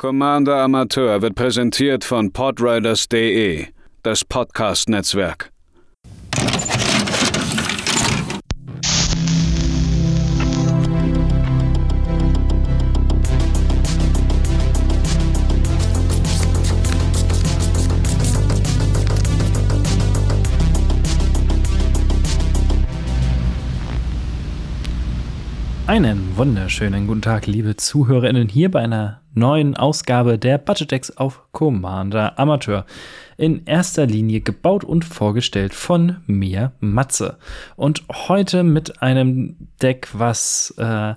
[0.00, 3.66] Commander Amateur wird präsentiert von podriders.de,
[4.02, 5.52] das Podcast-Netzwerk.
[25.86, 31.42] Einen wunderschönen guten Tag, liebe ZuhörerInnen, hier bei einer neuen Ausgabe der Budget Decks auf
[31.52, 32.84] Commander Amateur.
[33.36, 37.38] In erster Linie gebaut und vorgestellt von mir, Matze.
[37.76, 41.14] Und heute mit einem Deck, was äh,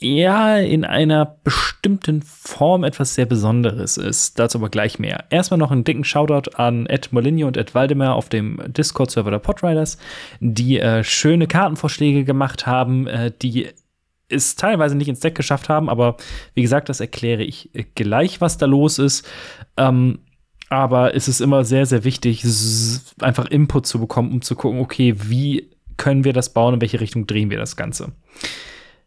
[0.00, 4.38] ja in einer bestimmten Form etwas sehr Besonderes ist.
[4.38, 5.24] Dazu aber gleich mehr.
[5.30, 9.38] Erstmal noch einen dicken Shoutout an Ed Molinio und Ed Waldemar auf dem Discord-Server der
[9.38, 9.98] Podriders,
[10.40, 13.68] die äh, schöne Kartenvorschläge gemacht haben, äh, die
[14.28, 16.16] es teilweise nicht ins Deck geschafft haben, aber
[16.54, 19.26] wie gesagt, das erkläre ich gleich, was da los ist.
[19.76, 20.20] Ähm,
[20.70, 22.44] aber es ist immer sehr, sehr wichtig,
[23.20, 27.00] einfach Input zu bekommen, um zu gucken, okay, wie können wir das bauen, in welche
[27.00, 28.12] Richtung drehen wir das Ganze.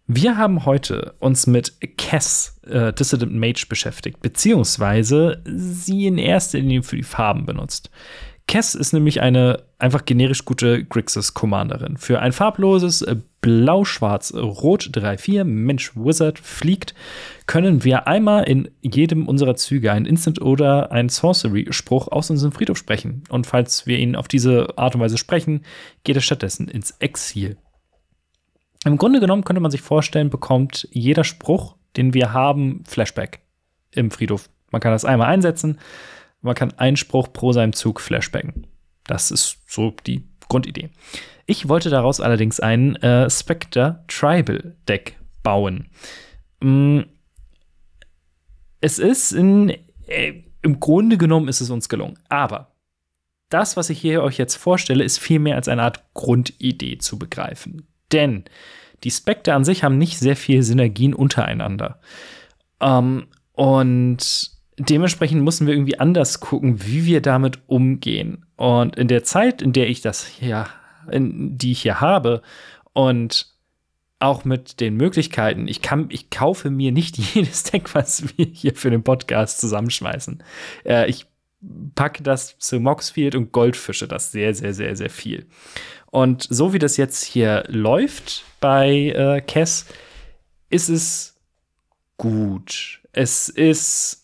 [0.08, 6.84] Wir haben heute uns mit Cass, äh, Dissident Mage, beschäftigt, beziehungsweise sie in erster Linie
[6.84, 7.92] für die Farben benutzt.
[8.48, 11.98] Cass ist nämlich eine einfach generisch gute Grixis-Commanderin.
[11.98, 16.94] Für ein farbloses äh, Blau-Schwarz-Rot 3-4 Mensch Wizard fliegt,
[17.48, 22.78] können wir einmal in jedem unserer Züge einen Instant oder einen Sorcery-Spruch aus unserem Friedhof
[22.78, 23.24] sprechen.
[23.30, 25.64] Und falls wir ihn auf diese Art und Weise sprechen,
[26.04, 27.58] geht er stattdessen ins Exil.
[28.86, 33.42] Im Grunde genommen könnte man sich vorstellen, bekommt jeder Spruch, den wir haben, Flashback
[33.92, 34.50] im Friedhof.
[34.72, 35.80] Man kann das einmal einsetzen,
[36.42, 38.68] man kann einen Spruch pro seinem Zug flashbacken.
[39.06, 40.90] Das ist so die Grundidee.
[41.46, 45.90] Ich wollte daraus allerdings ein äh, Spectre Tribal Deck bauen.
[46.62, 47.02] Mm,
[48.80, 49.70] es ist in,
[50.08, 52.18] äh, im Grunde genommen ist es uns gelungen.
[52.30, 52.72] Aber
[53.50, 57.20] das, was ich hier euch jetzt vorstelle, ist viel mehr als eine Art Grundidee zu
[57.20, 57.88] begreifen.
[58.12, 58.46] Denn
[59.04, 62.00] die Spectre an sich haben nicht sehr viel Synergien untereinander.
[62.80, 64.52] Ähm, und
[64.90, 68.46] dementsprechend mussten wir irgendwie anders gucken, wie wir damit umgehen.
[68.56, 70.68] Und in der Zeit, in der ich das hier,
[71.10, 72.42] in, die ich hier habe
[72.94, 73.48] und
[74.20, 78.76] auch mit den Möglichkeiten, ich kann, ich kaufe mir nicht jedes Deck, was wir hier
[78.76, 80.44] für den Podcast zusammenschmeißen.
[80.86, 81.26] Äh, ich
[81.96, 85.48] packe das zu Moxfield und Goldfische das sehr, sehr, sehr, sehr viel.
[86.08, 89.86] Und so wie das jetzt hier läuft bei äh, Kess,
[90.70, 91.36] ist es
[92.18, 93.02] gut.
[93.12, 94.21] Es ist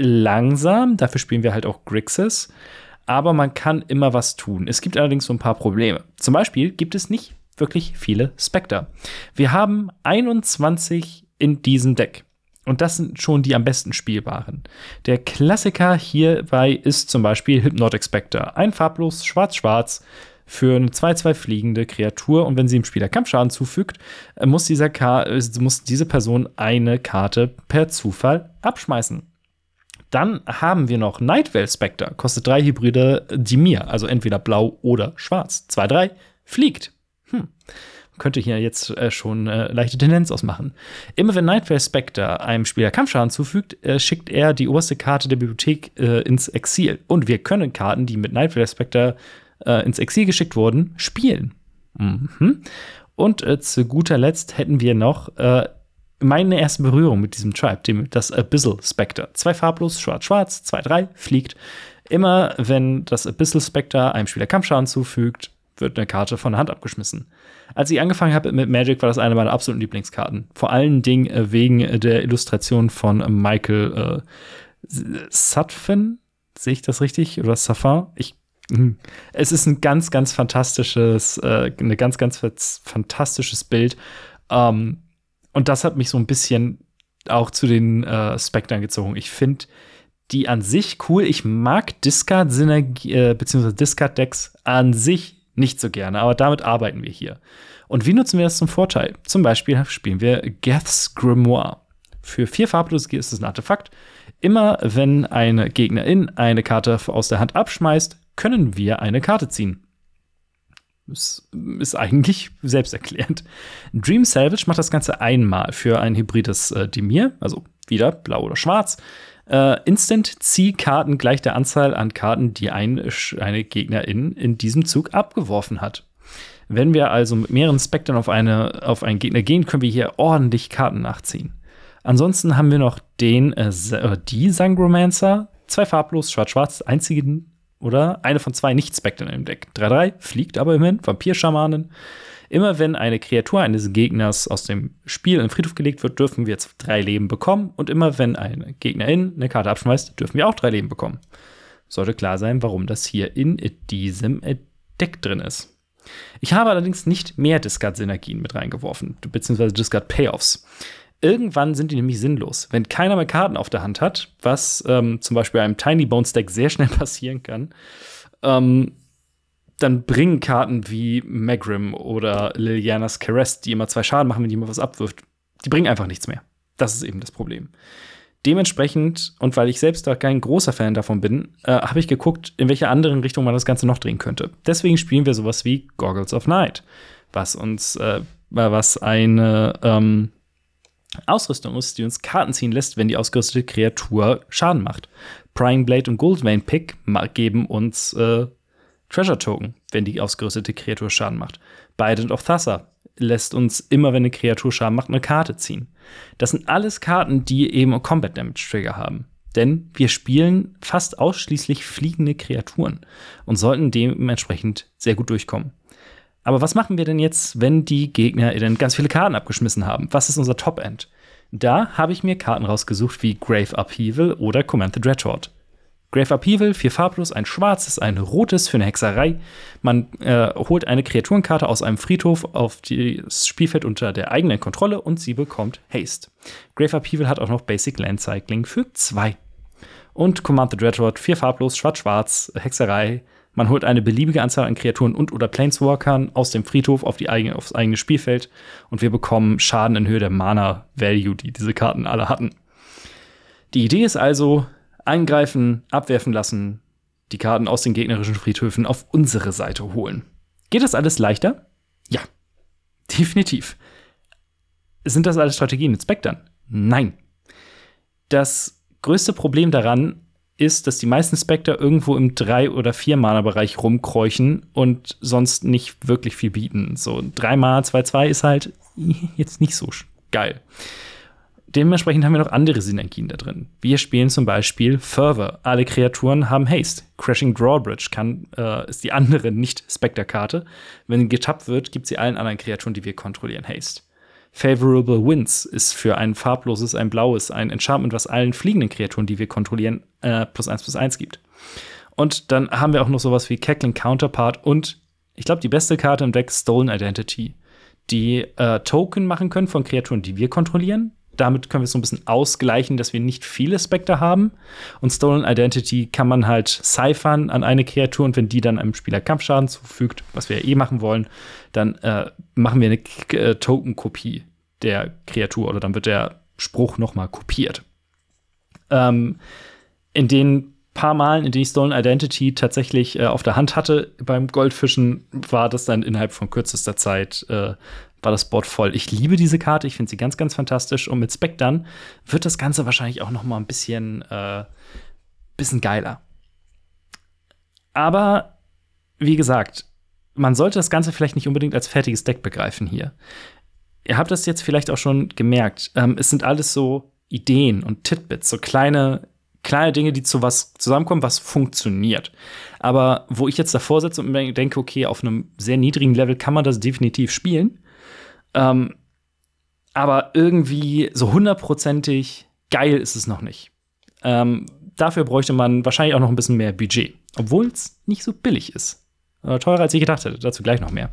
[0.00, 2.52] langsam, dafür spielen wir halt auch Grixis,
[3.06, 4.66] aber man kann immer was tun.
[4.68, 6.04] Es gibt allerdings so ein paar Probleme.
[6.16, 8.86] Zum Beispiel gibt es nicht wirklich viele Spectre.
[9.34, 12.24] Wir haben 21 in diesem Deck.
[12.66, 14.62] Und das sind schon die am besten spielbaren.
[15.06, 18.56] Der Klassiker hierbei ist zum Beispiel Hypnotic Spectre.
[18.56, 20.04] Ein farblos schwarz-schwarz
[20.46, 23.98] für eine 2-2 fliegende Kreatur und wenn sie dem Spieler Kampfschaden zufügt,
[24.36, 29.29] äh, muss, dieser Ka äh, muss diese Person eine Karte per Zufall abschmeißen.
[30.10, 35.66] Dann haben wir noch Nightwell Spectre, kostet drei Hybride Dimir, also entweder blau oder schwarz.
[35.70, 36.10] 2-3,
[36.44, 36.92] fliegt.
[37.30, 37.48] Hm.
[38.18, 40.74] Könnte hier jetzt äh, schon äh, leichte Tendenz ausmachen.
[41.16, 45.36] Immer wenn Nightwell Spectre einem Spieler Kampfschaden zufügt, äh, schickt er die oberste Karte der
[45.36, 46.98] Bibliothek äh, ins Exil.
[47.06, 49.16] Und wir können Karten, die mit Nightwell Spectre
[49.64, 51.54] äh, ins Exil geschickt wurden, spielen.
[51.96, 52.62] Mhm.
[53.14, 55.68] Und äh, zu guter Letzt hätten wir noch äh,
[56.20, 59.30] meine erste Berührung mit diesem Tribe, dem, das Abyssal Spectre.
[59.34, 61.56] Zwei farblos, schwarz-schwarz, 2-3, fliegt.
[62.08, 66.70] Immer wenn das Abyssal Spectre einem Spieler Kampfschaden zufügt, wird eine Karte von der Hand
[66.70, 67.26] abgeschmissen.
[67.74, 70.48] Als ich angefangen habe mit Magic, war das eine meiner absoluten Lieblingskarten.
[70.54, 76.18] Vor allen Dingen äh, wegen der Illustration von Michael äh, Sutphin.
[76.58, 77.40] Sehe ich das richtig?
[77.40, 78.06] Oder Safin?
[78.16, 78.34] Ich
[78.70, 78.96] Mhm.
[79.32, 82.38] Es ist ein ganz, ganz fantastisches, äh, eine ganz, ganz
[82.84, 83.96] fantastisches Bild.
[84.48, 84.98] Ähm,
[85.52, 86.78] und das hat mich so ein bisschen
[87.28, 89.16] auch zu den äh, Spectern gezogen.
[89.16, 89.66] Ich finde
[90.30, 91.24] die an sich cool.
[91.24, 97.10] Ich mag Discard-Synergie, äh, beziehungsweise Discard-Decks an sich nicht so gerne, aber damit arbeiten wir
[97.10, 97.40] hier.
[97.88, 99.14] Und wie nutzen wir das zum Vorteil?
[99.24, 101.80] Zum Beispiel spielen wir Geth's Grimoire.
[102.22, 103.90] Für vier farblose ist es ein Artefakt.
[104.40, 109.84] Immer wenn eine Gegnerin eine Karte aus der Hand abschmeißt, können wir eine Karte ziehen.
[111.10, 111.48] Das
[111.80, 113.44] ist eigentlich selbsterklärend.
[113.92, 118.56] Dream Salvage macht das Ganze einmal für ein hybrides äh, Demir, also wieder blau oder
[118.56, 118.96] schwarz.
[119.46, 123.10] Äh, Instant zieh Karten gleich der Anzahl an Karten, die ein,
[123.40, 126.06] eine Gegnerin in diesem Zug abgeworfen hat.
[126.68, 130.14] Wenn wir also mit mehreren Spektern auf, eine, auf einen Gegner gehen, können wir hier
[130.18, 131.54] ordentlich Karten nachziehen.
[132.04, 137.49] Ansonsten haben wir noch den, äh, äh die Sangromancer, zwei farblos, schwarz-schwarz, einzigen
[137.80, 139.68] oder eine von zwei Nicht-Spectern im Deck.
[139.74, 141.90] 3-3, fliegt aber immerhin, Vampir-Schamanen.
[142.48, 146.46] Immer wenn eine Kreatur eines Gegners aus dem Spiel in den Friedhof gelegt wird, dürfen
[146.46, 147.72] wir jetzt drei Leben bekommen.
[147.76, 151.20] Und immer wenn ein Gegnerin eine Karte abschmeißt, dürfen wir auch drei Leben bekommen.
[151.88, 153.56] Sollte klar sein, warum das hier in
[153.90, 154.40] diesem
[155.00, 155.76] Deck drin ist.
[156.40, 160.66] Ich habe allerdings nicht mehr Discard-Synergien mit reingeworfen, beziehungsweise Discard-Payoffs.
[161.22, 162.68] Irgendwann sind die nämlich sinnlos.
[162.70, 166.32] Wenn keiner mehr Karten auf der Hand hat, was ähm, zum Beispiel einem Tiny Bones
[166.32, 167.70] Deck sehr schnell passieren kann,
[168.42, 168.92] ähm,
[169.78, 174.70] dann bringen Karten wie Megrim oder Lilianas Caress, die immer zwei Schaden machen, wenn jemand
[174.70, 175.22] was abwirft,
[175.64, 176.42] die bringen einfach nichts mehr.
[176.76, 177.68] Das ist eben das Problem.
[178.46, 182.54] Dementsprechend, und weil ich selbst da kein großer Fan davon bin, äh, habe ich geguckt,
[182.56, 184.50] in welche anderen Richtung man das Ganze noch drehen könnte.
[184.66, 186.82] Deswegen spielen wir sowas wie Goggles of Night,
[187.32, 190.30] was uns, äh, was eine ähm,
[191.26, 195.08] Ausrüstung ist, die uns Karten ziehen lässt, wenn die ausgerüstete Kreatur Schaden macht.
[195.54, 196.96] Prying Blade und Goldvein Pick
[197.34, 198.46] geben uns äh,
[199.08, 201.58] Treasure Token, wenn die ausgerüstete Kreatur Schaden macht.
[201.96, 205.88] Bident of Thassa lässt uns immer, wenn eine Kreatur Schaden macht, eine Karte ziehen.
[206.38, 209.26] Das sind alles Karten, die eben Combat Damage Trigger haben.
[209.56, 213.00] Denn wir spielen fast ausschließlich fliegende Kreaturen
[213.46, 215.72] und sollten dementsprechend sehr gut durchkommen.
[216.50, 220.08] Aber was machen wir denn jetzt, wenn die Gegner ganz viele Karten abgeschmissen haben?
[220.10, 221.08] Was ist unser Top-End?
[221.52, 225.50] Da habe ich mir Karten rausgesucht wie Grave Upheaval oder Command the Dreadhorde.
[226.10, 229.38] Grave Upheaval, vier farblos, ein schwarzes, ein rotes für eine Hexerei.
[229.80, 235.00] Man äh, holt eine Kreaturenkarte aus einem Friedhof auf das Spielfeld unter der eigenen Kontrolle
[235.00, 236.32] und sie bekommt Haste.
[236.74, 239.36] Grave Upheaval hat auch noch Basic Land Cycling für zwei.
[240.14, 243.22] Und Command the Dreadhorde, vier farblos, schwarz-schwarz, Hexerei.
[243.60, 247.28] Man holt eine beliebige Anzahl an Kreaturen und oder Planeswalkern aus dem Friedhof auf die
[247.28, 248.48] eigene, aufs eigene Spielfeld
[248.88, 252.54] und wir bekommen Schaden in Höhe der Mana-Value, die diese Karten alle hatten.
[253.74, 254.64] Die Idee ist also,
[255.04, 256.80] angreifen, abwerfen lassen,
[257.32, 260.24] die Karten aus den gegnerischen Friedhöfen auf unsere Seite holen.
[260.70, 261.66] Geht das alles leichter?
[262.08, 262.22] Ja,
[263.18, 263.76] definitiv.
[265.04, 266.48] Sind das alles Strategien mit Spectern?
[266.66, 267.12] Nein.
[268.30, 270.22] Das größte Problem daran
[270.60, 276.36] ist, dass die meisten Spectre irgendwo im 3- oder 4-Mana-Bereich rumkräuchen und sonst nicht wirklich
[276.36, 276.96] viel bieten.
[276.96, 278.72] So 3 Mana, 2-2 ist halt
[279.36, 279.88] jetzt nicht so
[280.30, 280.60] geil.
[281.74, 283.68] Dementsprechend haben wir noch andere Synergien da drin.
[283.80, 285.60] Wir spielen zum Beispiel Fervor.
[285.62, 287.04] Alle Kreaturen haben Haste.
[287.16, 290.64] Crashing Drawbridge kann, äh, ist die andere Nicht-Spectre-Karte.
[291.06, 294.02] Wenn getappt wird, gibt sie allen anderen Kreaturen, die wir kontrollieren, Haste.
[294.52, 299.38] Favorable Winds ist für ein farbloses, ein blaues, ein Enchantment, was allen fliegenden Kreaturen, die
[299.38, 301.40] wir kontrollieren, äh, plus eins plus eins gibt.
[302.16, 305.00] Und dann haben wir auch noch sowas wie Cackling Counterpart und
[305.34, 307.54] ich glaube, die beste Karte im Deck, Stolen Identity,
[308.10, 311.98] die äh, Token machen können von Kreaturen, die wir kontrollieren, damit können wir es so
[311.98, 314.52] ein bisschen ausgleichen, dass wir nicht viele Spectre haben.
[315.00, 318.94] Und Stolen Identity kann man halt ciphern an eine Kreatur und wenn die dann einem
[318.94, 321.26] Spieler Kampfschaden zufügt, was wir ja eh machen wollen,
[321.72, 324.44] dann äh, machen wir eine äh, Token-Kopie
[324.82, 327.82] der Kreatur oder dann wird der Spruch nochmal kopiert.
[328.90, 329.36] Ähm,
[330.12, 334.12] in den paar Malen, in denen ich Stolen Identity tatsächlich äh, auf der Hand hatte
[334.22, 337.74] beim Goldfischen, war das dann innerhalb von kürzester Zeit äh,
[338.22, 338.94] war das Board voll.
[338.94, 341.08] Ich liebe diese Karte, ich finde sie ganz, ganz fantastisch.
[341.08, 341.86] Und mit Spectern
[342.26, 344.64] wird das Ganze wahrscheinlich auch noch mal ein bisschen, äh,
[345.56, 346.20] bisschen geiler.
[347.94, 348.58] Aber
[349.18, 349.86] wie gesagt,
[350.34, 353.12] man sollte das Ganze vielleicht nicht unbedingt als fertiges Deck begreifen hier.
[354.06, 355.90] Ihr habt das jetzt vielleicht auch schon gemerkt.
[355.94, 359.28] Ähm, es sind alles so Ideen und Titbits, so kleine,
[359.62, 362.32] kleine Dinge, die zu was zusammenkommen, was funktioniert.
[362.78, 366.54] Aber wo ich jetzt davor sitze und denke, okay, auf einem sehr niedrigen Level kann
[366.54, 367.78] man das definitiv spielen,
[368.54, 368.94] ähm,
[369.92, 373.72] aber irgendwie so hundertprozentig geil ist es noch nicht.
[374.22, 374.66] Ähm,
[374.96, 378.74] dafür bräuchte man wahrscheinlich auch noch ein bisschen mehr Budget, obwohl es nicht so billig
[378.74, 379.06] ist.
[379.42, 381.10] Äh, teurer als ich gedacht hätte, dazu gleich noch mehr.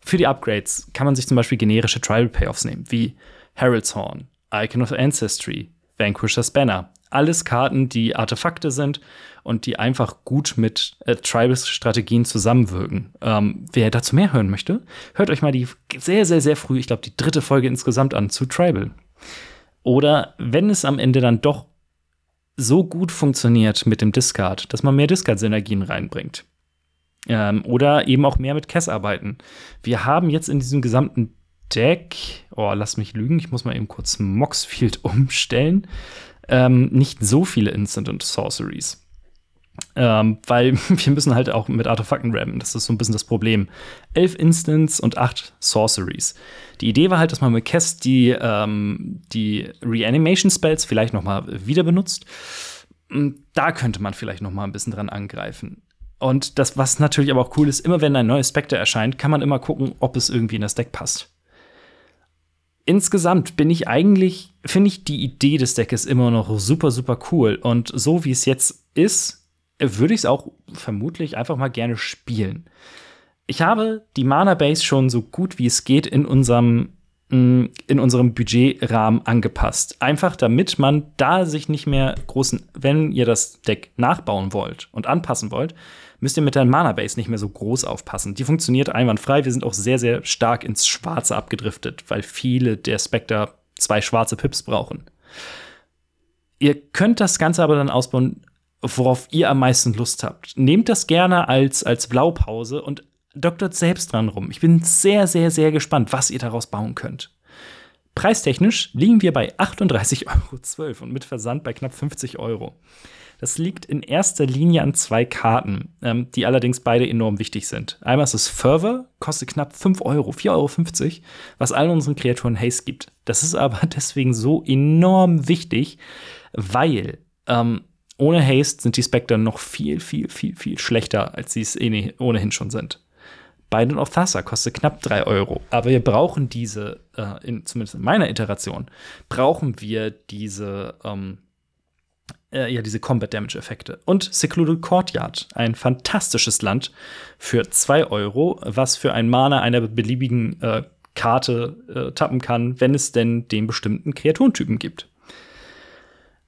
[0.00, 3.16] Für die Upgrades kann man sich zum Beispiel generische Tribal Payoffs nehmen, wie
[3.54, 6.90] Herald's Horn, Icon of Ancestry, Vanquisher's Banner.
[7.10, 9.00] Alles Karten, die Artefakte sind
[9.42, 13.14] und die einfach gut mit äh, Tribal-Strategien zusammenwirken.
[13.22, 14.82] Ähm, wer dazu mehr hören möchte,
[15.14, 18.28] hört euch mal die sehr, sehr, sehr früh, ich glaube, die dritte Folge insgesamt an
[18.28, 18.90] zu Tribal.
[19.82, 21.64] Oder wenn es am Ende dann doch
[22.58, 26.44] so gut funktioniert mit dem Discard, dass man mehr Discard-Synergien reinbringt.
[27.26, 29.38] Ähm, oder eben auch mehr mit Cass arbeiten.
[29.82, 31.37] Wir haben jetzt in diesem gesamten
[31.74, 32.16] Deck,
[32.50, 35.86] oh, lass mich lügen, ich muss mal eben kurz Moxfield umstellen,
[36.48, 39.04] ähm, nicht so viele Instant und Sorceries.
[39.94, 42.58] Ähm, weil wir müssen halt auch mit Artefakten rammen.
[42.58, 43.68] Das ist so ein bisschen das Problem.
[44.14, 46.34] Elf Instants und acht Sorceries.
[46.80, 51.22] Die Idee war halt, dass man mit Kest die, ähm, die Reanimation Spells vielleicht noch
[51.22, 52.26] mal wieder benutzt.
[53.54, 55.82] Da könnte man vielleicht noch mal ein bisschen dran angreifen.
[56.18, 59.30] Und das, was natürlich aber auch cool ist, immer wenn ein neues Spectre erscheint, kann
[59.30, 61.30] man immer gucken, ob es irgendwie in das Deck passt.
[62.88, 67.56] Insgesamt bin ich eigentlich, finde ich die Idee des Decks immer noch super, super cool.
[67.56, 69.46] Und so wie es jetzt ist,
[69.78, 72.64] würde ich es auch vermutlich einfach mal gerne spielen.
[73.46, 76.94] Ich habe die Mana Base schon so gut wie es geht in unserem
[77.28, 80.00] mm, in unserem Budgetrahmen angepasst.
[80.00, 85.06] Einfach damit man da sich nicht mehr großen, wenn ihr das Deck nachbauen wollt und
[85.06, 85.74] anpassen wollt,
[86.20, 88.34] müsst ihr mit der Mana Base nicht mehr so groß aufpassen.
[88.34, 89.44] Die funktioniert einwandfrei.
[89.44, 94.36] Wir sind auch sehr, sehr stark ins Schwarze abgedriftet, weil viele der Spectre zwei schwarze
[94.36, 95.04] Pips brauchen.
[96.58, 98.42] Ihr könnt das Ganze aber dann ausbauen,
[98.82, 100.54] worauf ihr am meisten Lust habt.
[100.56, 104.50] Nehmt das gerne als, als Blaupause und doktert selbst dran rum.
[104.50, 107.30] Ich bin sehr, sehr, sehr gespannt, was ihr daraus bauen könnt.
[108.14, 112.74] Preistechnisch liegen wir bei 38,12 Euro und mit Versand bei knapp 50 Euro.
[113.38, 117.98] Das liegt in erster Linie an zwei Karten, ähm, die allerdings beide enorm wichtig sind.
[118.02, 121.12] Einmal ist es Fervor, kostet knapp 5 Euro, 4,50 Euro,
[121.58, 123.12] was allen unseren Kreaturen Haste gibt.
[123.24, 125.98] Das ist aber deswegen so enorm wichtig,
[126.52, 127.82] weil ähm,
[128.18, 132.14] ohne Haste sind die Spectre noch viel, viel, viel, viel schlechter, als sie es eh
[132.18, 133.00] ohnehin schon sind.
[133.70, 135.60] Biden of Thassa kostet knapp 3 Euro.
[135.70, 138.86] Aber wir brauchen diese, äh, in, zumindest in meiner Iteration,
[139.28, 141.38] brauchen wir diese, ähm,
[142.52, 144.00] äh, ja, diese Combat Damage Effekte.
[144.04, 146.92] Und Secluded Courtyard, ein fantastisches Land
[147.38, 150.82] für 2 Euro, was für ein Mana einer beliebigen äh,
[151.14, 155.08] Karte äh, tappen kann, wenn es denn den bestimmten Kreaturentypen gibt.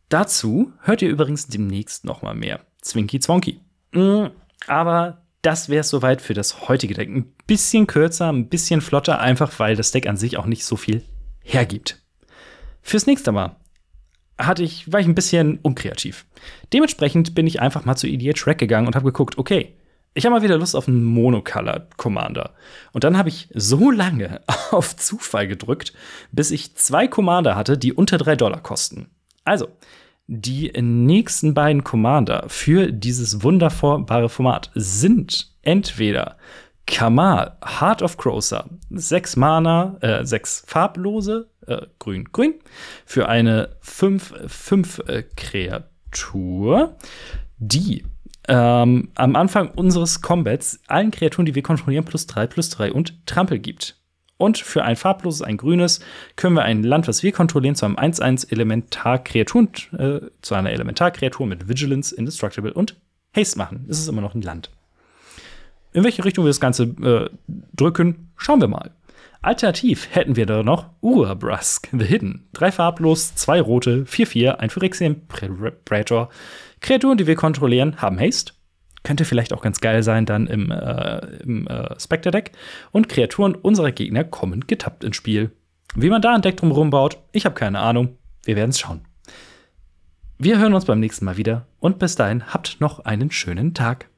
[0.08, 2.60] Dazu hört ihr übrigens demnächst noch mal mehr.
[2.80, 3.60] Zwinky Zwonky.
[3.92, 4.26] Mm,
[4.66, 7.08] aber das wäre es soweit für das heutige Deck.
[7.08, 10.76] Ein bisschen kürzer, ein bisschen flotter, einfach weil das Deck an sich auch nicht so
[10.76, 11.02] viel
[11.42, 12.02] hergibt.
[12.82, 13.56] Fürs nächste Mal
[14.46, 16.26] hatte ich, war ich ein bisschen unkreativ.
[16.72, 19.74] Dementsprechend bin ich einfach mal zu EDH Rack gegangen und habe geguckt, okay,
[20.14, 22.54] ich habe mal wieder Lust auf einen Monocolor Commander.
[22.92, 25.92] Und dann habe ich so lange auf Zufall gedrückt,
[26.32, 29.10] bis ich zwei Commander hatte, die unter drei Dollar kosten.
[29.44, 29.68] Also,
[30.26, 36.36] die nächsten beiden Commander für dieses wunderbare Format sind entweder
[36.86, 42.54] Kamal, Heart of Crowser, sechs Mana, äh, sechs farblose, äh, grün, grün,
[43.04, 46.88] für eine 5-5-Kreatur, äh,
[47.58, 48.04] die
[48.48, 53.26] ähm, am Anfang unseres Combats allen Kreaturen, die wir kontrollieren, plus 3, plus 3 und
[53.26, 53.96] Trampel gibt.
[54.38, 56.00] Und für ein farbloses, ein grünes,
[56.34, 61.46] können wir ein Land, was wir kontrollieren, zu einem 1-1 Elementarkreatur, äh, zu einer Elementarkreatur
[61.46, 62.96] mit Vigilance, Indestructible und
[63.36, 63.84] Haste machen.
[63.88, 64.70] Es ist immer noch ein Land.
[65.92, 67.28] In welche Richtung wir das Ganze äh,
[67.74, 68.92] drücken, schauen wir mal.
[69.42, 72.48] Alternativ hätten wir da noch Urabrusk, The Hidden.
[72.52, 75.26] Drei farblos, zwei rote, 4-4, ein Phyrexian
[75.84, 76.28] Praetor.
[76.80, 78.52] Kreaturen, die wir kontrollieren, haben Haste
[79.02, 82.52] könnte vielleicht auch ganz geil sein dann im, äh, im äh, Spectre-Deck.
[82.90, 85.52] Und Kreaturen unserer Gegner kommen getappt ins Spiel.
[85.94, 88.16] Wie man da ein Deck drumherum baut, ich habe keine Ahnung.
[88.44, 89.02] Wir werden es schauen.
[90.38, 94.08] Wir hören uns beim nächsten Mal wieder und bis dahin habt noch einen schönen Tag.